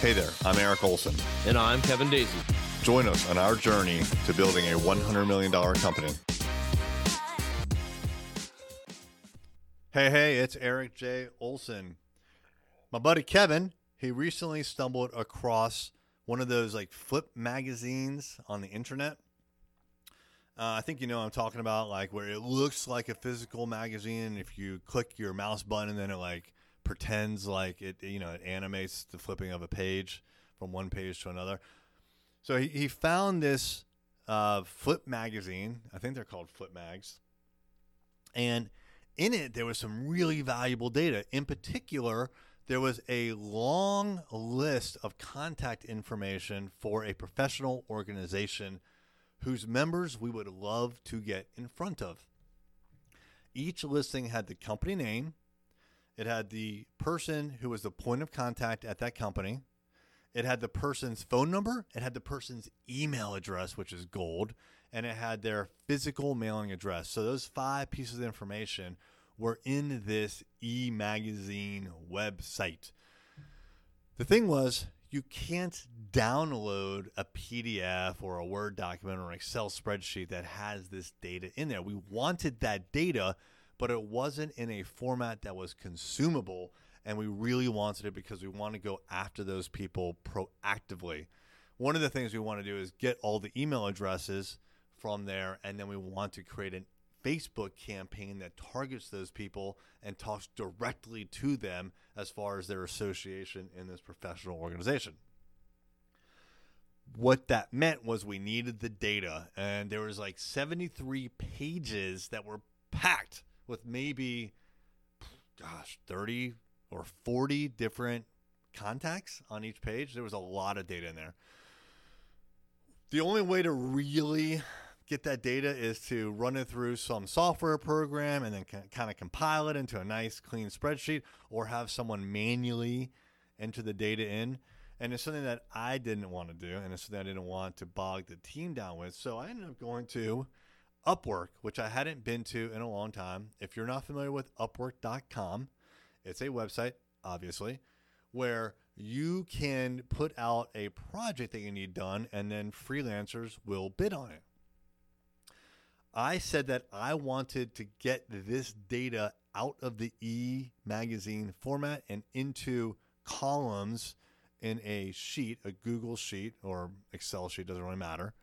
Hey 0.00 0.14
there, 0.14 0.30
I'm 0.46 0.58
Eric 0.58 0.82
Olson. 0.82 1.14
And 1.46 1.58
I'm 1.58 1.82
Kevin 1.82 2.08
Daisy. 2.08 2.38
Join 2.82 3.06
us 3.06 3.28
on 3.28 3.36
our 3.36 3.54
journey 3.54 4.00
to 4.24 4.32
building 4.32 4.64
a 4.72 4.78
$100 4.78 5.26
million 5.26 5.52
company. 5.52 6.08
Hey, 9.90 10.08
hey, 10.08 10.38
it's 10.38 10.56
Eric 10.58 10.94
J. 10.94 11.28
Olson. 11.38 11.96
My 12.90 12.98
buddy 12.98 13.22
Kevin, 13.22 13.74
he 13.98 14.10
recently 14.10 14.62
stumbled 14.62 15.10
across 15.14 15.90
one 16.24 16.40
of 16.40 16.48
those 16.48 16.74
like 16.74 16.92
flip 16.92 17.28
magazines 17.34 18.40
on 18.46 18.62
the 18.62 18.68
internet. 18.68 19.18
Uh, 20.58 20.76
I 20.78 20.80
think 20.80 21.02
you 21.02 21.08
know 21.08 21.20
I'm 21.20 21.28
talking 21.28 21.60
about, 21.60 21.90
like 21.90 22.10
where 22.10 22.30
it 22.30 22.40
looks 22.40 22.88
like 22.88 23.10
a 23.10 23.14
physical 23.14 23.66
magazine. 23.66 24.38
If 24.38 24.56
you 24.56 24.80
click 24.86 25.18
your 25.18 25.34
mouse 25.34 25.62
button, 25.62 25.90
and 25.90 25.98
then 25.98 26.10
it 26.10 26.16
like 26.16 26.54
pretends 26.90 27.46
like 27.46 27.80
it, 27.80 28.02
you 28.02 28.18
know, 28.18 28.32
it 28.32 28.42
animates 28.44 29.04
the 29.04 29.16
flipping 29.16 29.52
of 29.52 29.62
a 29.62 29.68
page 29.68 30.24
from 30.58 30.72
one 30.72 30.90
page 30.90 31.22
to 31.22 31.30
another. 31.30 31.60
So 32.42 32.56
he, 32.56 32.66
he 32.66 32.88
found 32.88 33.40
this 33.40 33.84
uh, 34.26 34.64
flip 34.64 35.06
magazine. 35.06 35.82
I 35.94 35.98
think 35.98 36.16
they're 36.16 36.24
called 36.24 36.50
flip 36.50 36.74
mags. 36.74 37.20
And 38.34 38.70
in 39.16 39.32
it, 39.32 39.54
there 39.54 39.66
was 39.66 39.78
some 39.78 40.08
really 40.08 40.42
valuable 40.42 40.90
data. 40.90 41.24
In 41.30 41.44
particular, 41.44 42.28
there 42.66 42.80
was 42.80 43.00
a 43.08 43.34
long 43.34 44.22
list 44.32 44.96
of 45.04 45.16
contact 45.16 45.84
information 45.84 46.72
for 46.80 47.04
a 47.04 47.12
professional 47.12 47.84
organization 47.88 48.80
whose 49.44 49.64
members 49.64 50.20
we 50.20 50.28
would 50.28 50.48
love 50.48 51.00
to 51.04 51.20
get 51.20 51.46
in 51.56 51.68
front 51.68 52.02
of. 52.02 52.26
Each 53.54 53.84
listing 53.84 54.24
had 54.30 54.48
the 54.48 54.56
company 54.56 54.96
name, 54.96 55.34
it 56.20 56.26
had 56.26 56.50
the 56.50 56.84
person 56.98 57.56
who 57.62 57.70
was 57.70 57.80
the 57.80 57.90
point 57.90 58.20
of 58.20 58.30
contact 58.30 58.84
at 58.84 58.98
that 58.98 59.14
company, 59.14 59.62
it 60.34 60.44
had 60.44 60.60
the 60.60 60.68
person's 60.68 61.22
phone 61.22 61.50
number, 61.50 61.86
it 61.94 62.02
had 62.02 62.12
the 62.12 62.20
person's 62.20 62.68
email 62.90 63.34
address, 63.34 63.78
which 63.78 63.90
is 63.90 64.04
gold, 64.04 64.52
and 64.92 65.06
it 65.06 65.16
had 65.16 65.40
their 65.40 65.70
physical 65.86 66.34
mailing 66.34 66.70
address. 66.70 67.08
So 67.08 67.22
those 67.22 67.46
five 67.46 67.90
pieces 67.90 68.18
of 68.18 68.24
information 68.26 68.98
were 69.38 69.60
in 69.64 70.02
this 70.04 70.44
e 70.62 70.90
magazine 70.92 71.90
website. 72.12 72.92
The 74.18 74.26
thing 74.26 74.46
was, 74.46 74.88
you 75.08 75.22
can't 75.22 75.86
download 76.12 77.06
a 77.16 77.24
PDF 77.24 78.16
or 78.20 78.36
a 78.36 78.46
Word 78.46 78.76
document 78.76 79.18
or 79.18 79.30
an 79.30 79.36
Excel 79.36 79.70
spreadsheet 79.70 80.28
that 80.28 80.44
has 80.44 80.90
this 80.90 81.14
data 81.22 81.50
in 81.56 81.68
there. 81.68 81.80
We 81.80 81.98
wanted 82.10 82.60
that 82.60 82.92
data, 82.92 83.36
but 83.80 83.90
it 83.90 84.02
wasn't 84.02 84.52
in 84.52 84.70
a 84.70 84.82
format 84.82 85.40
that 85.42 85.56
was 85.56 85.72
consumable. 85.72 86.70
And 87.04 87.16
we 87.16 87.26
really 87.26 87.66
wanted 87.66 88.04
it 88.04 88.14
because 88.14 88.42
we 88.42 88.48
want 88.48 88.74
to 88.74 88.78
go 88.78 89.00
after 89.10 89.42
those 89.42 89.68
people 89.68 90.18
proactively. 90.22 91.26
One 91.78 91.96
of 91.96 92.02
the 92.02 92.10
things 92.10 92.34
we 92.34 92.38
want 92.38 92.60
to 92.60 92.70
do 92.70 92.76
is 92.76 92.90
get 92.90 93.18
all 93.22 93.40
the 93.40 93.50
email 93.56 93.86
addresses 93.86 94.58
from 94.98 95.24
there, 95.24 95.58
and 95.64 95.80
then 95.80 95.88
we 95.88 95.96
want 95.96 96.34
to 96.34 96.42
create 96.44 96.74
an 96.74 96.84
Facebook 97.24 97.74
campaign 97.74 98.38
that 98.38 98.56
targets 98.56 99.08
those 99.08 99.30
people 99.30 99.78
and 100.02 100.18
talks 100.18 100.48
directly 100.56 101.24
to 101.24 101.56
them 101.56 101.92
as 102.16 102.30
far 102.30 102.58
as 102.58 102.66
their 102.66 102.84
association 102.84 103.70
in 103.74 103.88
this 103.88 104.00
professional 104.00 104.58
organization. 104.58 105.14
What 107.16 107.48
that 107.48 107.72
meant 107.72 108.04
was 108.04 108.24
we 108.24 108.38
needed 108.38 108.80
the 108.80 108.88
data, 108.88 109.48
and 109.56 109.90
there 109.90 110.00
was 110.02 110.18
like 110.18 110.38
73 110.38 111.30
pages 111.38 112.28
that 112.28 112.44
were 112.44 112.60
packed 112.90 113.42
with 113.70 113.86
maybe, 113.86 114.52
gosh, 115.58 115.98
30 116.06 116.54
or 116.90 117.04
40 117.24 117.68
different 117.68 118.26
contacts 118.74 119.42
on 119.48 119.64
each 119.64 119.80
page. 119.80 120.12
There 120.12 120.24
was 120.24 120.32
a 120.32 120.38
lot 120.38 120.76
of 120.76 120.86
data 120.86 121.08
in 121.08 121.14
there. 121.14 121.34
The 123.10 123.20
only 123.20 123.42
way 123.42 123.62
to 123.62 123.70
really 123.70 124.62
get 125.06 125.22
that 125.22 125.42
data 125.42 125.68
is 125.68 126.00
to 126.00 126.30
run 126.32 126.56
it 126.56 126.68
through 126.68 126.96
some 126.96 127.26
software 127.26 127.78
program 127.78 128.42
and 128.42 128.54
then 128.54 128.64
kind 128.90 129.10
of 129.10 129.16
compile 129.16 129.68
it 129.68 129.76
into 129.76 129.98
a 129.98 130.04
nice 130.04 130.40
clean 130.40 130.68
spreadsheet 130.68 131.22
or 131.48 131.66
have 131.66 131.90
someone 131.90 132.30
manually 132.30 133.10
enter 133.58 133.82
the 133.82 133.94
data 133.94 134.28
in. 134.28 134.58
And 135.00 135.12
it's 135.12 135.22
something 135.22 135.44
that 135.44 135.62
I 135.74 135.98
didn't 135.98 136.30
want 136.30 136.48
to 136.48 136.54
do 136.54 136.76
and 136.76 136.92
it's 136.92 137.04
something 137.04 137.18
I 137.18 137.24
didn't 137.24 137.44
want 137.46 137.76
to 137.78 137.86
bog 137.86 138.26
the 138.26 138.36
team 138.36 138.74
down 138.74 138.98
with. 138.98 139.14
So 139.14 139.38
I 139.38 139.48
ended 139.48 139.68
up 139.68 139.80
going 139.80 140.06
to 140.08 140.46
Upwork, 141.06 141.48
which 141.62 141.78
I 141.78 141.88
hadn't 141.88 142.24
been 142.24 142.44
to 142.44 142.70
in 142.74 142.82
a 142.82 142.88
long 142.88 143.12
time. 143.12 143.50
If 143.60 143.76
you're 143.76 143.86
not 143.86 144.04
familiar 144.04 144.32
with 144.32 144.54
Upwork.com, 144.56 145.68
it's 146.24 146.40
a 146.40 146.48
website, 146.48 146.92
obviously, 147.24 147.80
where 148.32 148.74
you 148.96 149.44
can 149.50 150.02
put 150.08 150.32
out 150.36 150.68
a 150.74 150.90
project 150.90 151.52
that 151.52 151.60
you 151.60 151.72
need 151.72 151.94
done 151.94 152.28
and 152.32 152.50
then 152.50 152.70
freelancers 152.70 153.56
will 153.64 153.88
bid 153.88 154.12
on 154.12 154.30
it. 154.30 154.42
I 156.12 156.38
said 156.38 156.66
that 156.66 156.86
I 156.92 157.14
wanted 157.14 157.74
to 157.76 157.86
get 158.00 158.24
this 158.28 158.72
data 158.72 159.32
out 159.54 159.76
of 159.80 159.98
the 159.98 160.12
e 160.20 160.70
magazine 160.84 161.54
format 161.60 162.02
and 162.08 162.24
into 162.34 162.96
columns 163.24 164.16
in 164.60 164.80
a 164.84 165.12
sheet, 165.12 165.58
a 165.64 165.72
Google 165.72 166.16
sheet 166.16 166.54
or 166.62 166.90
Excel 167.12 167.48
sheet, 167.48 167.66
doesn't 167.66 167.82
really 167.82 167.96
matter. 167.96 168.34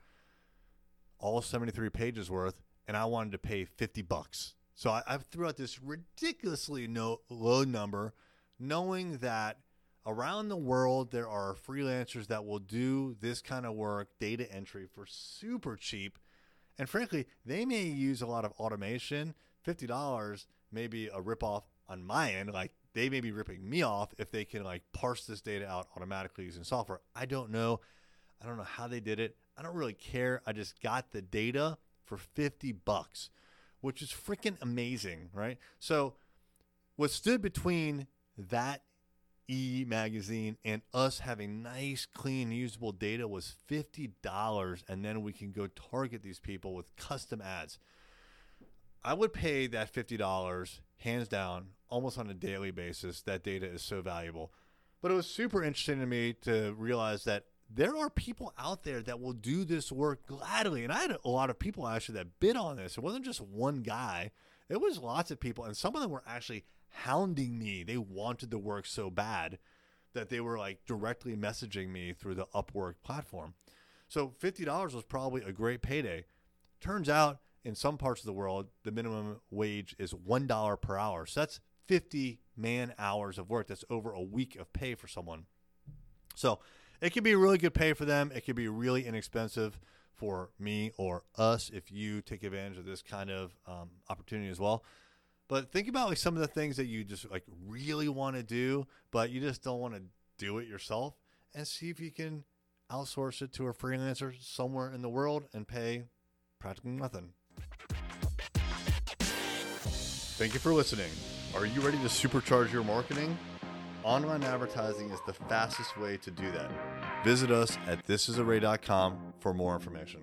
All 1.19 1.41
73 1.41 1.89
pages 1.89 2.29
worth, 2.29 2.61
and 2.88 2.95
I 2.95 3.05
wanted 3.05 3.31
to 3.31 3.38
pay 3.38 3.66
50 3.66 4.01
bucks. 4.03 4.53
So 4.75 4.91
I, 4.91 5.01
I 5.07 5.17
threw 5.17 5.47
out 5.47 5.57
this 5.57 5.81
ridiculously 5.81 6.88
no, 6.88 7.22
low 7.29 7.63
number, 7.63 8.13
knowing 8.59 9.17
that 9.17 9.57
around 10.05 10.50
the 10.50 10.57
world 10.57 11.11
there 11.11 11.28
are 11.28 11.55
freelancers 11.55 12.28
that 12.28 12.45
will 12.45 12.59
do 12.59 13.16
this 13.19 13.41
kind 13.41 13.66
of 13.66 13.73
work, 13.73 14.09
data 14.19 14.51
entry 14.51 14.85
for 14.85 15.05
super 15.07 15.75
cheap 15.75 16.19
and 16.78 16.88
frankly, 16.88 17.25
they 17.45 17.66
may 17.66 17.84
use 17.84 18.22
a 18.22 18.28
lot 18.28 18.45
of 18.45 18.51
automation. 18.53 19.34
$50 19.66 20.45
may 20.72 20.88
be 20.88 21.07
a 21.07 21.19
ripoff 21.19 21.63
on 21.89 22.03
my 22.03 22.31
end. 22.31 22.51
Like 22.53 22.72
they 22.94 23.09
may 23.09 23.19
be 23.19 23.31
ripping 23.31 23.67
me 23.67 23.81
off 23.81 24.13
if 24.17 24.31
they 24.31 24.45
can 24.45 24.63
like 24.63 24.84
parse 24.94 25.25
this 25.25 25.41
data 25.41 25.67
out 25.67 25.88
automatically 25.95 26.45
using 26.45 26.63
software. 26.63 27.01
I 27.16 27.25
don't 27.25 27.49
know. 27.49 27.79
I 28.41 28.45
don't 28.45 28.57
know 28.57 28.63
how 28.63 28.88
they 28.88 28.99
did 28.99 29.19
it. 29.19 29.35
I 29.57 29.63
don't 29.63 29.75
really 29.75 29.94
care. 29.94 30.41
I 30.45 30.53
just 30.53 30.81
got 30.81 31.12
the 31.12 31.22
data 31.22 31.78
for 32.06 32.18
50 32.18 32.72
bucks, 32.72 33.29
which 33.81 34.01
is 34.01 34.09
freaking 34.09 34.57
amazing, 34.62 35.29
right? 35.34 35.57
So 35.79 36.13
what 36.95 37.12
stood 37.12 37.41
between 37.41 38.07
that 38.38 38.84
E 39.50 39.85
magazine 39.88 40.57
and 40.66 40.81
us 40.94 41.19
having 41.19 41.63
nice, 41.63 42.06
clean, 42.06 42.51
usable 42.51 42.91
data 42.91 43.28
was 43.28 43.56
$50. 43.69 44.84
And 44.90 45.06
then 45.06 45.22
we 45.22 45.31
can 45.31 45.51
go 45.51 45.67
target 45.67 46.22
these 46.22 46.40
people 46.40 46.73
with 46.73 46.94
custom 46.97 47.41
ads. 47.41 47.79
I 49.03 49.13
would 49.13 49.31
pay 49.31 49.67
that 49.67 49.94
$50 49.94 50.79
hands 50.97 51.28
down 51.29 51.67
almost 51.90 52.17
on 52.17 52.29
a 52.29 52.34
daily 52.34 52.72
basis. 52.72 53.22
That 53.22 53.44
data 53.44 53.66
is 53.66 53.81
so 53.81 54.01
valuable. 54.01 54.51
But 55.01 55.12
it 55.12 55.16
was 55.16 55.28
super 55.28 55.63
interesting 55.63 56.00
to 56.00 56.06
me 56.06 56.34
to 56.41 56.73
realize 56.78 57.23
that 57.23 57.46
there 57.69 57.97
are 57.97 58.09
people 58.09 58.53
out 58.57 58.83
there 58.83 59.01
that 59.01 59.19
will 59.19 59.33
do 59.33 59.63
this 59.66 59.91
work 59.91 60.25
gladly. 60.25 60.83
And 60.83 60.94
I 60.94 61.01
had 61.01 61.17
a 61.23 61.29
lot 61.29 61.50
of 61.50 61.59
people 61.59 61.88
actually 61.88 62.16
that 62.16 62.39
bid 62.39 62.55
on 62.55 62.78
this. 62.78 62.97
It 62.97 63.03
wasn't 63.03 63.25
just 63.25 63.41
one 63.41 63.81
guy, 63.81 64.31
it 64.69 64.81
was 64.81 65.00
lots 65.00 65.31
of 65.31 65.39
people. 65.39 65.66
And 65.66 65.75
some 65.75 65.95
of 65.95 66.01
them 66.01 66.11
were 66.11 66.23
actually 66.28 66.66
hounding 66.89 67.57
me. 67.57 67.83
They 67.83 67.97
wanted 67.97 68.51
the 68.51 68.57
work 68.57 68.85
so 68.85 69.09
bad 69.09 69.59
that 70.13 70.29
they 70.29 70.39
were 70.39 70.57
like 70.57 70.85
directly 70.85 71.35
messaging 71.35 71.89
me 71.89 72.13
through 72.13 72.35
the 72.35 72.47
Upwork 72.47 72.95
platform. 73.03 73.53
So 74.07 74.34
$50 74.41 74.94
was 74.94 75.03
probably 75.03 75.44
a 75.44 75.51
great 75.51 75.81
payday. 75.81 76.25
Turns 76.79 77.09
out 77.09 77.39
in 77.63 77.75
some 77.75 77.97
parts 77.97 78.22
of 78.22 78.25
the 78.25 78.34
world, 78.34 78.67
the 78.84 78.91
minimum 78.91 79.41
wage 79.51 79.95
is 79.99 80.13
$1 80.13 80.81
per 80.81 80.97
hour. 80.97 81.25
So 81.25 81.41
that's 81.41 81.59
50 81.88 82.40
man 82.55 82.93
hours 82.97 83.37
of 83.37 83.49
work. 83.49 83.67
That's 83.67 83.84
over 83.90 84.11
a 84.11 84.22
week 84.22 84.55
of 84.55 84.72
pay 84.73 84.96
for 84.96 85.08
someone. 85.08 85.46
So 86.35 86.59
it 87.02 87.11
could 87.11 87.23
be 87.23 87.35
really 87.35 87.58
good 87.58 87.73
pay 87.73 87.94
for 87.94 88.05
them. 88.05 88.32
It 88.34 88.46
could 88.46 88.55
be 88.55 88.67
really 88.67 89.05
inexpensive 89.05 89.79
for 90.14 90.49
me 90.59 90.91
or 90.97 91.23
us 91.38 91.70
if 91.73 91.91
you 91.91 92.22
take 92.22 92.44
advantage 92.44 92.78
of 92.78 92.85
this 92.85 93.02
kind 93.02 93.29
of 93.29 93.55
um, 93.67 93.90
opportunity 94.09 94.49
as 94.49 94.59
well. 94.59 94.84
But 95.47 95.72
think 95.72 95.88
about 95.88 96.09
like 96.09 96.17
some 96.17 96.35
of 96.35 96.41
the 96.41 96.47
things 96.47 96.76
that 96.78 96.85
you 96.85 97.03
just 97.03 97.29
like 97.32 97.44
really 97.66 98.09
want 98.09 98.35
to 98.35 98.44
do, 98.44 98.85
but 99.11 99.29
you 99.29 99.40
just 99.40 99.64
don't 99.64 99.79
want 99.79 99.94
to 99.94 100.02
do 100.38 100.58
it 100.58 100.67
yourself, 100.67 101.16
and 101.55 101.67
see 101.67 101.90
if 101.90 101.99
you 101.99 102.11
can 102.11 102.44
outsource 102.91 103.41
it 103.41 103.53
to 103.53 103.67
a 103.67 103.73
freelancer 103.73 104.34
somewhere 104.41 104.91
in 104.91 105.02
the 105.02 105.09
world 105.09 105.47
and 105.53 105.67
pay 105.67 106.03
practically 106.59 106.91
nothing. 106.91 107.34
Thank 110.38 110.53
you 110.53 110.59
for 110.59 110.73
listening. 110.73 111.09
Are 111.55 111.66
you 111.66 111.82
ready 111.82 111.97
to 111.97 112.05
supercharge 112.05 112.72
your 112.72 112.84
marketing? 112.84 113.35
Online 114.03 114.44
advertising 114.44 115.09
is 115.09 115.20
the 115.26 115.34
fastest 115.34 115.97
way 115.97 116.17
to 116.17 116.32
do 116.32 116.52
that. 116.52 116.72
Visit 117.23 117.52
us 117.52 117.78
at 117.88 118.05
thisisarray.com 118.05 119.34
for 119.40 119.53
more 119.53 119.76
information. 119.76 120.22